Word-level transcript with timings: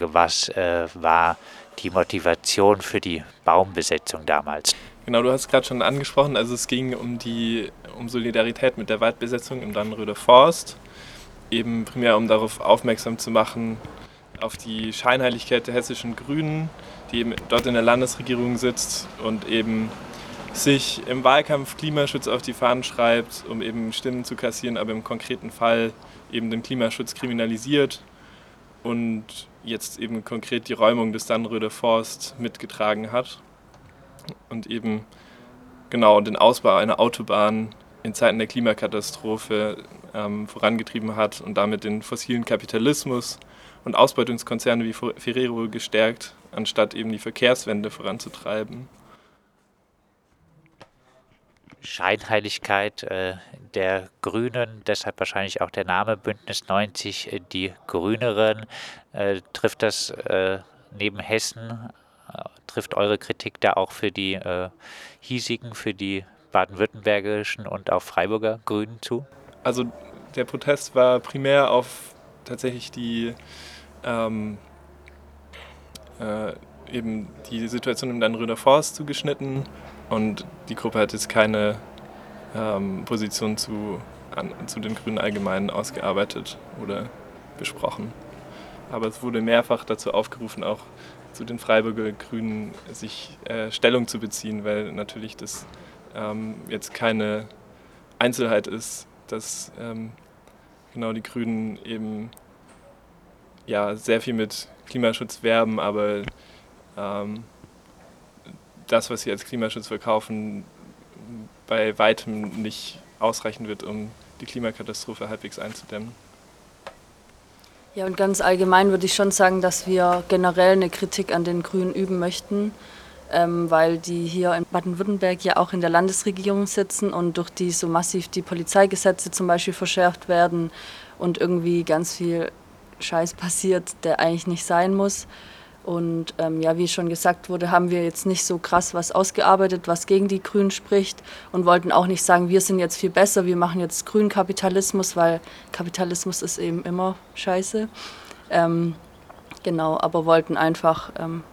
Was 0.00 0.48
äh, 0.50 0.86
war 0.94 1.36
die 1.78 1.90
Motivation 1.90 2.80
für 2.80 3.00
die 3.00 3.22
Baumbesetzung 3.44 4.24
damals? 4.26 4.74
Genau, 5.04 5.22
du 5.22 5.30
hast 5.30 5.48
gerade 5.48 5.66
schon 5.66 5.82
angesprochen, 5.82 6.36
also 6.36 6.54
es 6.54 6.66
ging 6.66 6.94
um 6.94 7.18
die 7.18 7.70
um 7.96 8.08
Solidarität 8.08 8.76
mit 8.76 8.90
der 8.90 9.00
Waldbesetzung 9.00 9.62
im 9.62 9.72
Dannenröder 9.72 10.16
Forst, 10.16 10.76
eben 11.50 11.84
primär 11.84 12.16
um 12.16 12.26
darauf 12.26 12.60
aufmerksam 12.60 13.16
zu 13.18 13.30
machen, 13.30 13.76
auf 14.40 14.56
die 14.56 14.92
Scheinheiligkeit 14.92 15.66
der 15.66 15.74
hessischen 15.74 16.16
Grünen, 16.16 16.68
die 17.12 17.20
eben 17.20 17.34
dort 17.48 17.66
in 17.66 17.74
der 17.74 17.82
Landesregierung 17.82 18.58
sitzt 18.58 19.06
und 19.22 19.48
eben 19.48 19.90
sich 20.52 21.06
im 21.06 21.22
Wahlkampf 21.22 21.76
Klimaschutz 21.76 22.26
auf 22.26 22.42
die 22.42 22.52
Fahnen 22.52 22.82
schreibt, 22.82 23.44
um 23.48 23.62
eben 23.62 23.92
Stimmen 23.92 24.24
zu 24.24 24.34
kassieren, 24.34 24.76
aber 24.76 24.92
im 24.92 25.04
konkreten 25.04 25.50
Fall 25.50 25.92
eben 26.32 26.50
den 26.50 26.62
Klimaschutz 26.62 27.14
kriminalisiert 27.14 28.02
und 28.82 29.48
jetzt 29.64 29.98
eben 29.98 30.24
konkret 30.24 30.68
die 30.68 30.72
Räumung 30.72 31.12
des 31.12 31.26
Dannröder 31.26 31.70
Forst 31.70 32.36
mitgetragen 32.38 33.12
hat 33.12 33.40
und 34.48 34.66
eben 34.68 35.04
genau 35.90 36.20
den 36.20 36.36
Ausbau 36.36 36.76
einer 36.76 37.00
Autobahn 37.00 37.74
in 38.02 38.14
Zeiten 38.14 38.38
der 38.38 38.46
Klimakatastrophe 38.46 39.84
ähm, 40.14 40.46
vorangetrieben 40.46 41.16
hat 41.16 41.40
und 41.40 41.54
damit 41.54 41.84
den 41.84 42.02
fossilen 42.02 42.44
Kapitalismus 42.44 43.38
und 43.84 43.96
Ausbeutungskonzerne 43.96 44.84
wie 44.84 44.92
Ferrero 44.92 45.68
gestärkt, 45.68 46.34
anstatt 46.52 46.94
eben 46.94 47.10
die 47.10 47.18
Verkehrswende 47.18 47.90
voranzutreiben. 47.90 48.88
Scheinheiligkeit 51.86 53.04
äh, 53.04 53.34
der 53.74 54.08
Grünen, 54.20 54.82
deshalb 54.86 55.18
wahrscheinlich 55.18 55.60
auch 55.60 55.70
der 55.70 55.84
Name 55.84 56.16
Bündnis 56.16 56.68
90, 56.68 57.32
äh, 57.32 57.40
die 57.52 57.72
Grüneren. 57.86 58.66
Äh, 59.12 59.40
trifft 59.52 59.82
das 59.82 60.10
äh, 60.10 60.58
neben 60.98 61.18
Hessen, 61.18 61.90
äh, 62.32 62.42
trifft 62.66 62.94
eure 62.94 63.18
Kritik 63.18 63.60
da 63.60 63.72
auch 63.74 63.92
für 63.92 64.10
die 64.10 64.34
äh, 64.34 64.68
hiesigen, 65.20 65.74
für 65.74 65.94
die 65.94 66.24
baden-württembergischen 66.52 67.66
und 67.66 67.90
auch 67.90 68.02
Freiburger 68.02 68.60
Grünen 68.64 68.98
zu? 69.00 69.26
Also 69.64 69.90
der 70.34 70.44
Protest 70.44 70.94
war 70.94 71.20
primär 71.20 71.70
auf 71.70 72.14
tatsächlich 72.44 72.90
die 72.90 73.34
ähm, 74.04 74.58
eben 76.92 77.28
die 77.50 77.68
Situation 77.68 78.10
im 78.10 78.20
Dannröder 78.20 78.56
Forst 78.56 78.96
zugeschnitten 78.96 79.64
und 80.10 80.46
die 80.68 80.74
Gruppe 80.74 80.98
hat 80.98 81.12
jetzt 81.12 81.28
keine 81.28 81.76
ähm, 82.54 83.04
Position 83.04 83.56
zu, 83.56 84.00
an, 84.34 84.52
zu 84.66 84.80
den 84.80 84.94
Grünen 84.94 85.18
allgemein 85.18 85.70
ausgearbeitet 85.70 86.58
oder 86.82 87.08
besprochen. 87.58 88.12
Aber 88.90 89.08
es 89.08 89.22
wurde 89.22 89.40
mehrfach 89.40 89.84
dazu 89.84 90.12
aufgerufen, 90.12 90.62
auch 90.62 90.80
zu 91.32 91.44
den 91.44 91.58
Freiburger 91.58 92.12
Grünen 92.12 92.72
sich 92.92 93.36
äh, 93.44 93.70
Stellung 93.70 94.06
zu 94.06 94.18
beziehen, 94.18 94.64
weil 94.64 94.92
natürlich 94.92 95.36
das 95.36 95.66
ähm, 96.14 96.54
jetzt 96.68 96.94
keine 96.94 97.46
Einzelheit 98.18 98.66
ist, 98.66 99.06
dass 99.26 99.72
ähm, 99.78 100.12
genau 100.94 101.12
die 101.12 101.22
Grünen 101.22 101.78
eben 101.84 102.30
ja, 103.66 103.96
sehr 103.96 104.20
viel 104.20 104.34
mit 104.34 104.68
Klimaschutz 104.86 105.42
werben, 105.42 105.80
aber 105.80 106.22
ähm, 106.96 107.44
das, 108.86 109.10
was 109.10 109.22
sie 109.22 109.30
als 109.30 109.44
Klimaschutz 109.44 109.88
verkaufen, 109.88 110.64
bei 111.66 111.98
weitem 111.98 112.62
nicht 112.62 113.00
ausreichen 113.18 113.68
wird, 113.68 113.82
um 113.82 114.10
die 114.40 114.46
Klimakatastrophe 114.46 115.28
halbwegs 115.28 115.58
einzudämmen. 115.58 116.12
Ja, 117.94 118.04
und 118.04 118.16
ganz 118.16 118.42
allgemein 118.42 118.90
würde 118.90 119.06
ich 119.06 119.14
schon 119.14 119.30
sagen, 119.30 119.62
dass 119.62 119.86
wir 119.86 120.22
generell 120.28 120.72
eine 120.72 120.90
Kritik 120.90 121.34
an 121.34 121.44
den 121.44 121.62
Grünen 121.62 121.94
üben 121.94 122.18
möchten, 122.18 122.72
ähm, 123.32 123.70
weil 123.70 123.96
die 123.96 124.26
hier 124.26 124.54
in 124.54 124.66
Baden-Württemberg 124.70 125.42
ja 125.42 125.56
auch 125.56 125.72
in 125.72 125.80
der 125.80 125.88
Landesregierung 125.88 126.66
sitzen 126.66 127.12
und 127.12 127.38
durch 127.38 127.48
die 127.48 127.70
so 127.70 127.88
massiv 127.88 128.28
die 128.28 128.42
Polizeigesetze 128.42 129.30
zum 129.30 129.46
Beispiel 129.46 129.72
verschärft 129.72 130.28
werden 130.28 130.70
und 131.18 131.38
irgendwie 131.38 131.84
ganz 131.84 132.14
viel 132.16 132.52
Scheiß 133.00 133.32
passiert, 133.32 133.96
der 134.04 134.20
eigentlich 134.20 134.46
nicht 134.46 134.64
sein 134.66 134.94
muss. 134.94 135.26
Und 135.86 136.34
ähm, 136.38 136.60
ja, 136.60 136.76
wie 136.76 136.88
schon 136.88 137.08
gesagt 137.08 137.48
wurde, 137.48 137.70
haben 137.70 137.90
wir 137.90 138.02
jetzt 138.02 138.26
nicht 138.26 138.44
so 138.44 138.58
krass 138.58 138.92
was 138.92 139.12
ausgearbeitet, 139.12 139.86
was 139.86 140.06
gegen 140.06 140.26
die 140.26 140.42
Grünen 140.42 140.72
spricht 140.72 141.22
und 141.52 141.64
wollten 141.64 141.92
auch 141.92 142.08
nicht 142.08 142.24
sagen, 142.24 142.48
wir 142.48 142.60
sind 142.60 142.80
jetzt 142.80 142.96
viel 142.96 143.10
besser, 143.10 143.46
wir 143.46 143.54
machen 143.54 143.80
jetzt 143.80 144.04
grünen 144.04 144.28
Kapitalismus, 144.28 145.14
weil 145.14 145.40
Kapitalismus 145.70 146.42
ist 146.42 146.58
eben 146.58 146.82
immer 146.82 147.14
scheiße. 147.36 147.88
Ähm, 148.50 148.96
genau, 149.62 149.96
aber 150.00 150.26
wollten 150.26 150.56
einfach, 150.56 151.12
ähm, 151.20 151.44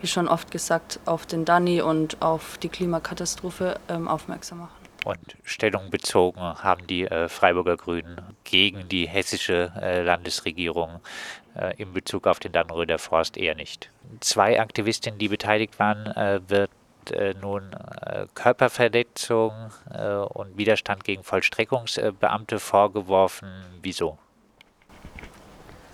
wie 0.00 0.06
schon 0.06 0.28
oft 0.28 0.52
gesagt, 0.52 1.00
auf 1.04 1.26
den 1.26 1.44
Dani 1.44 1.82
und 1.82 2.22
auf 2.22 2.58
die 2.58 2.68
Klimakatastrophe 2.68 3.80
ähm, 3.88 4.06
aufmerksam 4.06 4.58
machen 4.58 4.80
und 5.04 5.36
Stellung 5.44 5.90
bezogen 5.90 6.40
haben 6.40 6.86
die 6.86 7.04
äh, 7.04 7.28
Freiburger 7.28 7.76
Grünen 7.76 8.20
gegen 8.44 8.88
die 8.88 9.08
hessische 9.08 9.72
äh, 9.80 10.02
Landesregierung 10.02 11.00
in 11.76 11.92
Bezug 11.92 12.26
auf 12.26 12.38
den 12.38 12.52
Dannröder 12.52 12.98
Forst 12.98 13.36
eher 13.36 13.54
nicht. 13.54 13.90
Zwei 14.20 14.60
Aktivistinnen, 14.60 15.18
die 15.18 15.28
beteiligt 15.28 15.78
waren, 15.78 16.06
äh, 16.06 16.40
wird 16.48 16.70
äh, 17.12 17.34
nun 17.34 17.72
äh, 17.72 18.26
Körperverletzung 18.34 19.52
und 20.28 20.56
Widerstand 20.56 21.04
gegen 21.04 21.24
Vollstreckungsbeamte 21.24 22.60
vorgeworfen. 22.60 23.48
Wieso? 23.82 24.18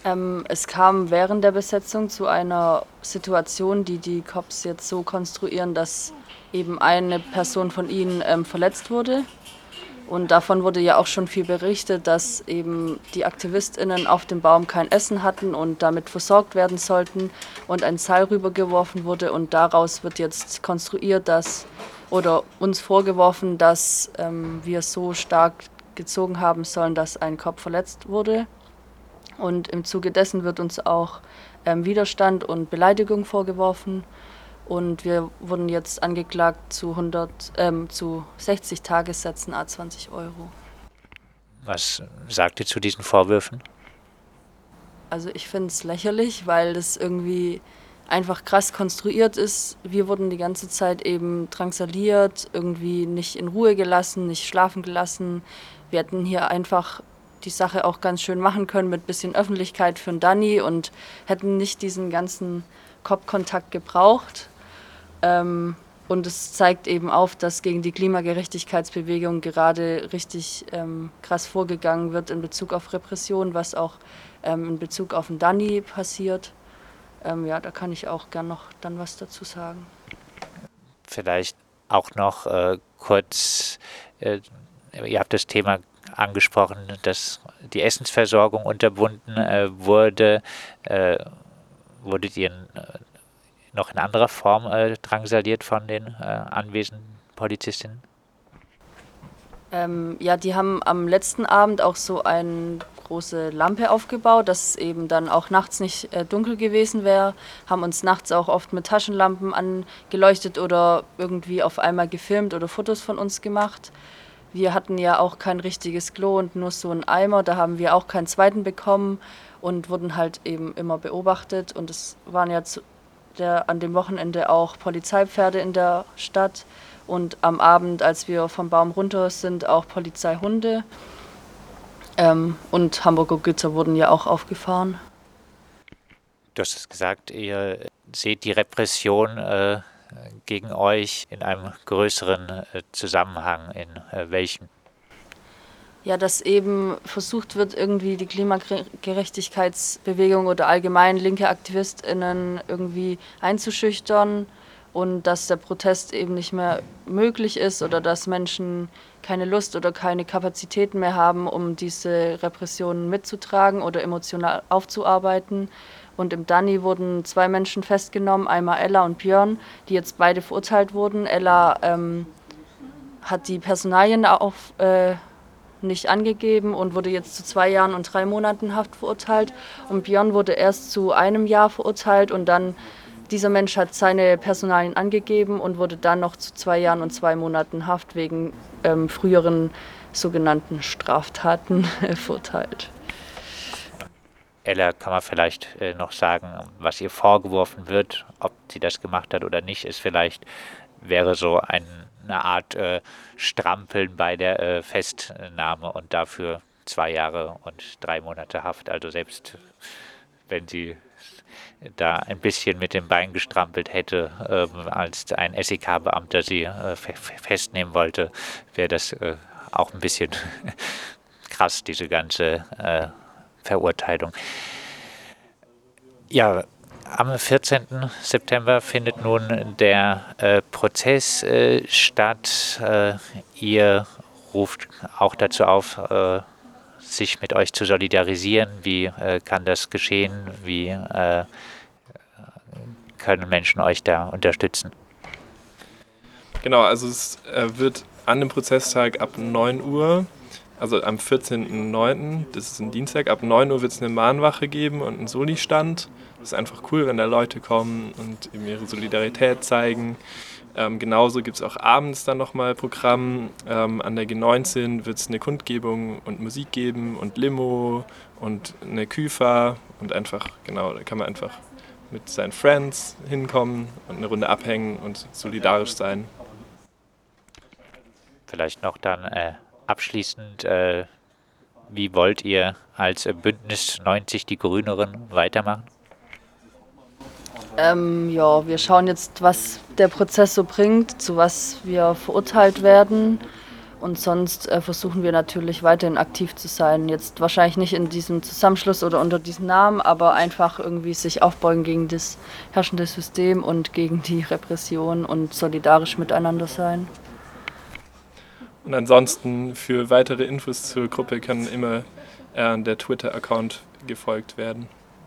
Ähm, 0.05 0.45
es 0.49 0.67
kam 0.69 1.11
während 1.11 1.43
der 1.43 1.53
Besetzung 1.53 2.09
zu 2.09 2.27
einer 2.27 2.85
Situation, 3.03 3.85
die 3.85 3.99
die 3.99 4.23
Cops 4.23 4.63
jetzt 4.65 4.89
so 4.89 5.03
konstruieren, 5.03 5.75
dass 5.75 6.13
eben 6.53 6.81
eine 6.81 7.19
Person 7.19 7.71
von 7.71 7.91
ihnen 7.91 8.23
ähm, 8.25 8.45
verletzt 8.45 8.91
wurde. 8.91 9.25
Und 10.09 10.31
davon 10.31 10.63
wurde 10.63 10.81
ja 10.81 10.99
auch 10.99 11.07
schon 11.07 11.27
viel 11.27 11.45
berichtet, 11.45 12.07
dass 12.07 12.43
eben 12.47 13.01
die 13.15 13.25
AktivistInnen 13.25 14.07
auf 14.07 14.25
dem 14.25 14.41
Baum 14.41 14.67
kein 14.67 14.91
Essen 14.91 15.23
hatten 15.23 15.55
und 15.55 15.83
damit 15.83 16.09
versorgt 16.09 16.55
werden 16.55 16.79
sollten 16.79 17.31
und 17.67 17.83
ein 17.83 17.99
Seil 17.99 18.25
rübergeworfen 18.25 19.05
wurde. 19.05 19.33
Und 19.33 19.53
daraus 19.53 20.05
wird 20.05 20.19
jetzt 20.19 20.63
konstruiert, 20.63 21.27
dass 21.27 21.67
oder 22.09 22.45
uns 22.61 22.81
vorgeworfen, 22.81 23.59
dass 23.59 24.13
ähm, 24.19 24.61
wir 24.63 24.83
so 24.83 25.13
stark 25.13 25.55
gezogen 25.97 26.41
haben 26.41 26.63
sollen, 26.63 26.95
dass 26.95 27.17
ein 27.17 27.37
Kopf 27.37 27.63
verletzt 27.63 28.09
wurde. 28.09 28.47
Und 29.39 29.69
im 29.69 29.85
Zuge 29.85 30.13
dessen 30.13 30.45
wird 30.45 30.61
uns 30.61 30.85
auch 30.85 31.21
ähm, 31.65 31.85
Widerstand 31.85 32.45
und 32.45 32.71
Beleidigung 32.71 33.25
vorgeworfen. 33.25 34.05
Und 34.69 35.05
wir 35.05 35.31
wurden 35.41 35.69
jetzt 35.69 36.03
angeklagt 36.03 36.73
zu, 36.73 36.91
100, 36.91 37.53
ähm, 37.57 37.89
zu 37.89 38.25
60 38.39 38.83
Tagessätzen 38.83 39.55
a 39.55 39.67
20 39.67 40.11
Euro. 40.11 40.51
Was 41.65 42.03
sagt 42.29 42.61
ihr 42.61 42.67
zu 42.67 42.81
diesen 42.81 43.03
Vorwürfen? 43.03 43.63
Also 45.11 45.31
ich 45.35 45.49
finde 45.49 45.69
es 45.69 45.85
lächerlich, 45.85 46.47
weil 46.47 46.75
das 46.75 46.97
irgendwie 46.97 47.61
einfach 48.09 48.45
krass 48.45 48.73
konstruiert 48.73 49.37
ist. 49.37 49.77
Wir 49.83 50.09
wurden 50.09 50.31
die 50.31 50.37
ganze 50.37 50.69
Zeit 50.69 51.03
eben 51.03 51.49
drangsaliert, 51.51 52.49
irgendwie 52.53 53.07
nicht 53.07 53.37
in 53.37 53.49
Ruhe 53.49 53.77
gelassen, 53.77 54.27
nicht 54.27 54.47
schlafen 54.47 54.83
gelassen. 54.83 55.43
Wir 55.91 56.01
hätten 56.01 56.25
hier 56.25 56.51
einfach 56.51 57.03
die 57.45 57.51
Sache 57.51 57.85
auch 57.85 58.01
ganz 58.01 58.23
schön 58.23 58.41
machen 58.41 58.67
können 58.67 58.91
mit 58.91 59.07
bisschen 59.07 59.35
Öffentlichkeit 59.35 59.99
für 59.99 60.11
den 60.11 60.21
Danny 60.21 60.61
und 60.61 60.91
hätten 61.27 61.57
nicht 61.57 61.83
diesen 61.83 62.11
ganzen 62.11 62.65
Kopfkontakt 63.05 63.71
gebraucht. 63.71 64.49
Ähm, 65.27 65.77
und 66.09 66.25
es 66.27 66.53
zeigt 66.53 66.87
eben 66.87 67.11
auf, 67.11 67.35
dass 67.35 67.63
gegen 67.63 67.83
die 67.83 67.91
Klimagerechtigkeitsbewegung 67.91 69.41
gerade 69.41 70.09
richtig 70.13 70.65
ähm, 70.71 71.11
krass 71.21 71.47
vorgegangen 71.47 72.13
wird 72.13 72.31
in 72.31 72.41
Bezug 72.41 72.73
auf 72.73 72.93
Repression, 72.93 73.55
was 73.55 73.75
auch 73.75 73.95
ähm, 74.45 74.69
in 74.69 74.79
Bezug 74.79 75.15
auf 75.15 75.27
den 75.27 75.41
Dani 75.41 75.81
passiert. 75.81 76.53
Ähm, 77.25 77.45
ja, 77.45 77.59
da 77.59 77.73
kann 77.73 77.91
ich 77.91 78.07
auch 78.07 78.31
gern 78.31 78.47
noch 78.47 78.67
dann 78.81 79.01
was 79.01 79.17
dazu 79.17 79.45
sagen. 79.45 79.85
Vielleicht 81.03 81.57
auch 81.89 82.11
noch 82.15 82.47
äh, 82.47 82.79
kurz, 82.99 83.81
äh, 84.21 84.41
ihr 85.05 85.19
habt 85.19 85.33
das 85.33 85.49
Thema 85.49 85.81
angesprochen, 86.15 86.77
dass 87.03 87.41
die 87.73 87.83
Essensversorgung 87.83 88.65
unterbunden 88.65 89.37
äh, 89.37 89.69
wurde. 89.73 90.41
Äh, 90.85 91.19
wurdet 92.03 92.37
ihr 92.37 92.53
äh, 92.75 93.16
noch 93.77 93.93
in 93.93 93.99
anderer 93.99 94.29
Form 94.29 94.67
äh, 94.67 94.95
drangsaliert 95.01 95.63
von 95.63 95.87
den 95.87 96.09
äh, 96.21 96.25
anwesenden 96.25 97.05
Polizistinnen? 97.37 98.03
Ähm, 99.73 100.17
ja, 100.21 100.37
die 100.37 100.55
haben 100.55 100.83
am 100.85 101.09
letzten 101.09 101.45
Abend 101.45 101.83
auch 101.83 101.97
so 101.97 102.23
eine 102.23 102.79
große 103.05 103.51
Lampe 103.51 103.91
aufgebaut, 103.91 104.49
dass 104.49 104.77
eben 104.77 105.09
dann 105.09 105.29
auch 105.29 105.51
nachts 105.51 105.81
nicht 105.81 106.13
äh, 106.13 106.25
dunkel 106.25 106.57
gewesen 106.57 107.05
wäre. 107.05 107.35
Haben 107.67 107.83
uns 107.83 108.03
nachts 108.03 108.33
auch 108.33 108.49
oft 108.49 108.73
mit 108.73 108.87
Taschenlampen 108.87 109.55
angeleuchtet 109.55 110.59
oder 110.59 111.05
irgendwie 111.19 111.63
auf 111.63 111.79
einmal 111.79 112.09
gefilmt 112.09 112.55
oder 112.55 112.69
Fotos 112.69 113.01
von 113.03 113.19
uns 113.19 113.43
gemacht. 113.43 113.93
Wir 114.53 114.73
hatten 114.73 114.99
ja 114.99 115.19
auch 115.19 115.39
kein 115.39 115.61
richtiges 115.61 116.15
Klo 116.15 116.39
und 116.39 116.57
nur 116.57 116.71
so 116.71 116.91
einen 116.91 117.05
Eimer, 117.05 117.43
da 117.43 117.57
haben 117.57 117.79
wir 117.79 117.95
auch 117.95 118.07
keinen 118.07 118.27
zweiten 118.27 118.63
bekommen 118.63 119.21
und 119.61 119.91
wurden 119.91 120.17
halt 120.17 120.41
eben 120.45 120.75
immer 120.77 120.99
beobachtet. 120.99 121.73
Und 121.77 121.91
es 121.91 122.17
waren 122.25 122.51
ja 122.51 122.65
zu 122.65 122.81
der, 123.39 123.69
an 123.69 123.81
dem 123.81 123.95
Wochenende 123.95 124.49
auch 124.51 124.79
Polizeipferde 124.79 125.61
in 125.61 125.73
der 125.73 126.05
Stadt 126.17 126.65
und 127.07 127.37
am 127.43 127.61
Abend, 127.61 128.03
als 128.03 128.29
wir 128.29 128.49
vom 128.49 128.69
Baum 128.69 128.91
runter 128.91 129.31
sind, 129.31 129.69
auch 129.69 129.87
Polizeihunde. 129.87 130.85
Ähm, 132.17 132.57
und 132.71 133.05
Hamburger 133.05 133.39
Güter 133.39 133.75
wurden 133.75 133.95
ja 133.97 134.09
auch 134.09 134.27
aufgefahren. 134.27 134.99
Du 136.55 136.63
hast 136.63 136.77
es 136.77 136.89
gesagt, 136.89 137.31
ihr 137.31 137.87
seht 138.13 138.45
die 138.45 138.53
Repression 138.53 139.37
äh, 139.37 139.81
gegen 140.47 140.73
euch 140.73 141.27
in 141.31 141.43
einem 141.43 141.73
größeren 141.85 142.49
äh, 142.49 142.83
Zusammenhang. 142.93 143.73
In 143.73 143.89
äh, 144.13 144.31
welchem? 144.31 144.69
Ja, 146.07 146.17
dass 146.17 146.41
eben 146.41 146.97
versucht 147.05 147.57
wird, 147.57 147.75
irgendwie 147.75 148.17
die 148.17 148.27
Klimagerechtigkeitsbewegung 148.27 150.47
oder 150.47 150.69
allgemein 150.69 151.17
linke 151.17 151.49
AktivistInnen 151.49 152.61
irgendwie 152.69 153.19
einzuschüchtern 153.41 154.47
und 154.93 155.25
dass 155.25 155.49
der 155.49 155.57
Protest 155.57 156.15
eben 156.15 156.35
nicht 156.35 156.53
mehr 156.53 156.81
möglich 157.07 157.57
ist 157.57 157.83
oder 157.83 158.01
dass 158.01 158.29
Menschen 158.29 158.89
keine 159.21 159.47
Lust 159.47 159.75
oder 159.75 159.91
keine 159.91 160.25
Kapazitäten 160.25 161.01
mehr 161.01 161.17
haben, 161.17 161.49
um 161.49 161.75
diese 161.75 162.39
Repressionen 162.41 163.11
mitzutragen 163.11 163.83
oder 163.83 164.01
emotional 164.01 164.63
aufzuarbeiten. 164.69 165.69
Und 166.17 166.33
im 166.33 166.47
Danny 166.47 166.85
wurden 166.85 167.25
zwei 167.25 167.49
Menschen 167.49 167.83
festgenommen, 167.83 168.47
einmal 168.47 168.79
Ella 168.79 169.05
und 169.05 169.19
Björn, 169.19 169.59
die 169.89 169.95
jetzt 169.95 170.19
beide 170.19 170.41
verurteilt 170.41 170.95
wurden. 170.95 171.27
Ella 171.27 171.81
ähm, 171.83 172.27
hat 173.23 173.49
die 173.49 173.59
Personalien 173.59 174.25
auf, 174.25 174.73
äh, 174.79 175.17
nicht 175.83 176.09
angegeben 176.09 176.75
und 176.75 176.95
wurde 176.95 177.11
jetzt 177.11 177.37
zu 177.37 177.45
zwei 177.45 177.69
Jahren 177.69 177.95
und 177.95 178.13
drei 178.13 178.27
Monaten 178.27 178.75
Haft 178.75 178.97
verurteilt. 178.97 179.53
Und 179.89 180.05
Björn 180.05 180.35
wurde 180.35 180.53
erst 180.53 180.93
zu 180.93 181.13
einem 181.13 181.47
Jahr 181.47 181.71
verurteilt 181.71 182.31
und 182.31 182.47
dann 182.47 182.75
dieser 183.31 183.49
Mensch 183.49 183.77
hat 183.77 183.95
seine 183.95 184.39
Personalien 184.39 184.97
angegeben 184.97 185.61
und 185.61 185.79
wurde 185.79 185.97
dann 185.97 186.21
noch 186.21 186.37
zu 186.37 186.55
zwei 186.55 186.79
Jahren 186.79 187.03
und 187.03 187.11
zwei 187.11 187.35
Monaten 187.37 187.87
Haft 187.87 188.15
wegen 188.15 188.53
ähm, 188.85 189.09
früheren 189.09 189.71
sogenannten 190.13 190.83
Straftaten 190.83 191.85
verurteilt. 192.15 192.91
Ella 194.65 194.93
kann 194.93 195.13
man 195.13 195.23
vielleicht 195.23 195.81
äh, 195.81 195.95
noch 195.95 196.11
sagen, 196.13 196.49
was 196.79 197.01
ihr 197.01 197.11
vorgeworfen 197.11 197.89
wird, 197.89 198.27
ob 198.41 198.53
sie 198.69 198.81
das 198.81 199.01
gemacht 199.01 199.33
hat 199.33 199.45
oder 199.45 199.61
nicht, 199.61 199.85
ist 199.85 200.01
vielleicht, 200.01 200.45
wäre 201.01 201.37
so 201.37 201.61
ein, 201.61 201.85
eine 202.29 202.45
Art 202.45 202.75
äh, 202.75 203.01
Strampeln 203.37 204.17
bei 204.17 204.37
der 204.37 204.61
äh, 204.61 204.83
Festnahme 204.83 205.93
und 205.93 206.13
dafür 206.13 206.63
zwei 206.85 207.11
Jahre 207.11 207.59
und 207.65 207.99
drei 208.01 208.21
Monate 208.21 208.63
Haft. 208.63 208.91
Also 208.91 209.11
selbst 209.11 209.59
wenn 210.49 210.69
sie 210.69 210.97
da 211.97 212.17
ein 212.17 212.39
bisschen 212.39 212.79
mit 212.79 212.95
dem 212.95 213.09
Bein 213.09 213.33
gestrampelt 213.33 213.93
hätte, 213.93 214.31
ähm, 214.49 214.89
als 214.89 215.33
ein 215.33 215.55
SEK-Beamter 215.61 216.43
sie 216.43 216.65
äh, 216.65 216.97
festnehmen 216.97 217.95
wollte, 217.95 218.31
wäre 218.75 218.89
das 218.89 219.13
äh, 219.13 219.37
auch 219.73 219.93
ein 219.93 220.01
bisschen 220.01 220.31
krass, 221.51 221.85
diese 221.85 222.09
ganze 222.09 222.65
äh, 222.79 223.09
Verurteilung. 223.63 224.33
Ja, 226.29 226.65
am 227.11 227.39
14. 227.39 228.11
September 228.23 228.81
findet 228.81 229.23
nun 229.23 229.77
der 229.79 230.25
äh, 230.39 230.63
Prozess 230.63 231.43
äh, 231.43 231.87
statt. 231.89 232.81
Äh, 232.83 233.15
ihr 233.59 234.07
ruft 234.55 234.89
auch 235.19 235.35
dazu 235.35 235.65
auf, 235.65 235.99
äh, 235.99 236.41
sich 236.99 237.41
mit 237.41 237.53
euch 237.53 237.73
zu 237.73 237.85
solidarisieren. 237.85 238.71
Wie 238.83 239.07
äh, 239.07 239.41
kann 239.41 239.65
das 239.65 239.91
geschehen? 239.91 240.51
Wie 240.65 240.89
äh, 240.89 241.45
können 243.19 243.49
Menschen 243.49 243.81
euch 243.81 244.03
da 244.03 244.29
unterstützen? 244.29 244.93
Genau, 246.63 246.83
also 246.83 247.07
es 247.07 247.39
wird 247.77 248.05
an 248.25 248.41
dem 248.41 248.49
Prozesstag 248.49 249.21
ab 249.21 249.39
9 249.39 249.81
Uhr 249.81 250.27
also 250.79 251.03
am 251.03 251.17
14.09., 251.17 252.45
das 252.53 252.73
ist 252.73 252.81
ein 252.81 252.91
Dienstag, 252.91 253.29
ab 253.31 253.43
9 253.43 253.71
Uhr 253.71 253.83
wird 253.83 253.93
es 253.93 254.03
eine 254.03 254.11
Mahnwache 254.11 254.69
geben 254.69 255.01
und 255.01 255.19
einen 255.19 255.27
Soli-Stand. 255.27 256.09
Das 256.39 256.53
ist 256.53 256.55
einfach 256.55 256.93
cool, 256.93 257.07
wenn 257.07 257.17
da 257.17 257.25
Leute 257.25 257.61
kommen 257.61 258.13
und 258.19 258.55
eben 258.55 258.67
ihre 258.67 258.87
Solidarität 258.87 259.65
zeigen. 259.65 260.17
Ähm, 260.77 260.99
genauso 260.99 261.43
gibt 261.43 261.57
es 261.57 261.63
auch 261.63 261.79
abends 261.79 262.25
dann 262.25 262.37
nochmal 262.37 262.75
Programm. 262.75 263.49
Ähm, 263.67 264.03
an 264.03 264.15
der 264.15 264.27
G19 264.27 265.07
wird 265.07 265.17
es 265.17 265.29
eine 265.29 265.39
Kundgebung 265.39 266.21
und 266.27 266.41
Musik 266.41 266.71
geben 266.71 267.17
und 267.17 267.39
Limo 267.39 268.05
und 268.41 268.75
eine 268.83 269.07
Küfer 269.07 269.77
und 270.01 270.13
einfach, 270.13 270.49
genau, 270.65 270.93
da 270.93 271.03
kann 271.03 271.17
man 271.17 271.29
einfach 271.29 271.53
mit 272.11 272.29
seinen 272.29 272.53
Friends 272.53 273.17
hinkommen 273.29 273.89
und 274.09 274.19
eine 274.19 274.27
Runde 274.27 274.49
abhängen 274.49 274.99
und 274.99 275.27
solidarisch 275.33 275.95
sein. 275.95 276.27
Vielleicht 278.47 278.83
noch 278.83 278.99
dann 278.99 279.25
äh, 279.25 279.55
abschließend, 279.87 280.65
äh, 280.65 281.05
wie 281.91 282.15
wollt 282.15 282.45
ihr 282.45 282.75
als 282.97 283.29
Bündnis 283.43 283.99
90 284.05 284.47
die 284.47 284.59
Grüneren 284.59 285.31
weitermachen? 285.31 285.85
Ähm, 287.79 288.31
ja, 288.31 288.67
wir 288.67 288.79
schauen 288.79 289.07
jetzt, 289.07 289.43
was 289.43 289.81
der 289.99 290.09
Prozess 290.09 290.55
so 290.55 290.65
bringt, 290.65 291.21
zu 291.21 291.37
was 291.37 291.79
wir 291.85 292.15
verurteilt 292.15 292.83
werden. 292.83 293.39
Und 293.99 294.19
sonst 294.19 294.69
äh, 294.69 294.81
versuchen 294.83 295.23
wir 295.23 295.33
natürlich 295.33 295.83
weiterhin 295.83 296.19
aktiv 296.19 296.55
zu 296.55 296.69
sein. 296.69 297.09
Jetzt 297.09 297.41
wahrscheinlich 297.41 297.79
nicht 297.79 297.95
in 297.95 298.09
diesem 298.09 298.43
Zusammenschluss 298.43 299.03
oder 299.03 299.21
unter 299.21 299.39
diesem 299.39 299.67
Namen, 299.67 300.01
aber 300.03 300.35
einfach 300.35 300.79
irgendwie 300.79 301.15
sich 301.15 301.43
aufbeugen 301.43 301.83
gegen 301.83 302.09
das 302.09 302.37
herrschende 302.73 303.07
System 303.07 303.65
und 303.65 303.95
gegen 303.95 304.23
die 304.23 304.43
Repression 304.43 305.25
und 305.25 305.55
solidarisch 305.55 306.19
miteinander 306.19 306.67
sein. 306.67 307.09
Und 308.87 308.95
ansonsten 308.95 309.75
für 309.75 310.11
weitere 310.11 310.45
Infos 310.45 310.85
zur 310.85 311.09
Gruppe 311.09 311.41
kann 311.41 311.67
immer 311.67 312.05
äh, 312.55 312.79
der 312.79 312.97
Twitter-Account 312.97 313.83
gefolgt 314.07 314.57
werden. 314.57 314.89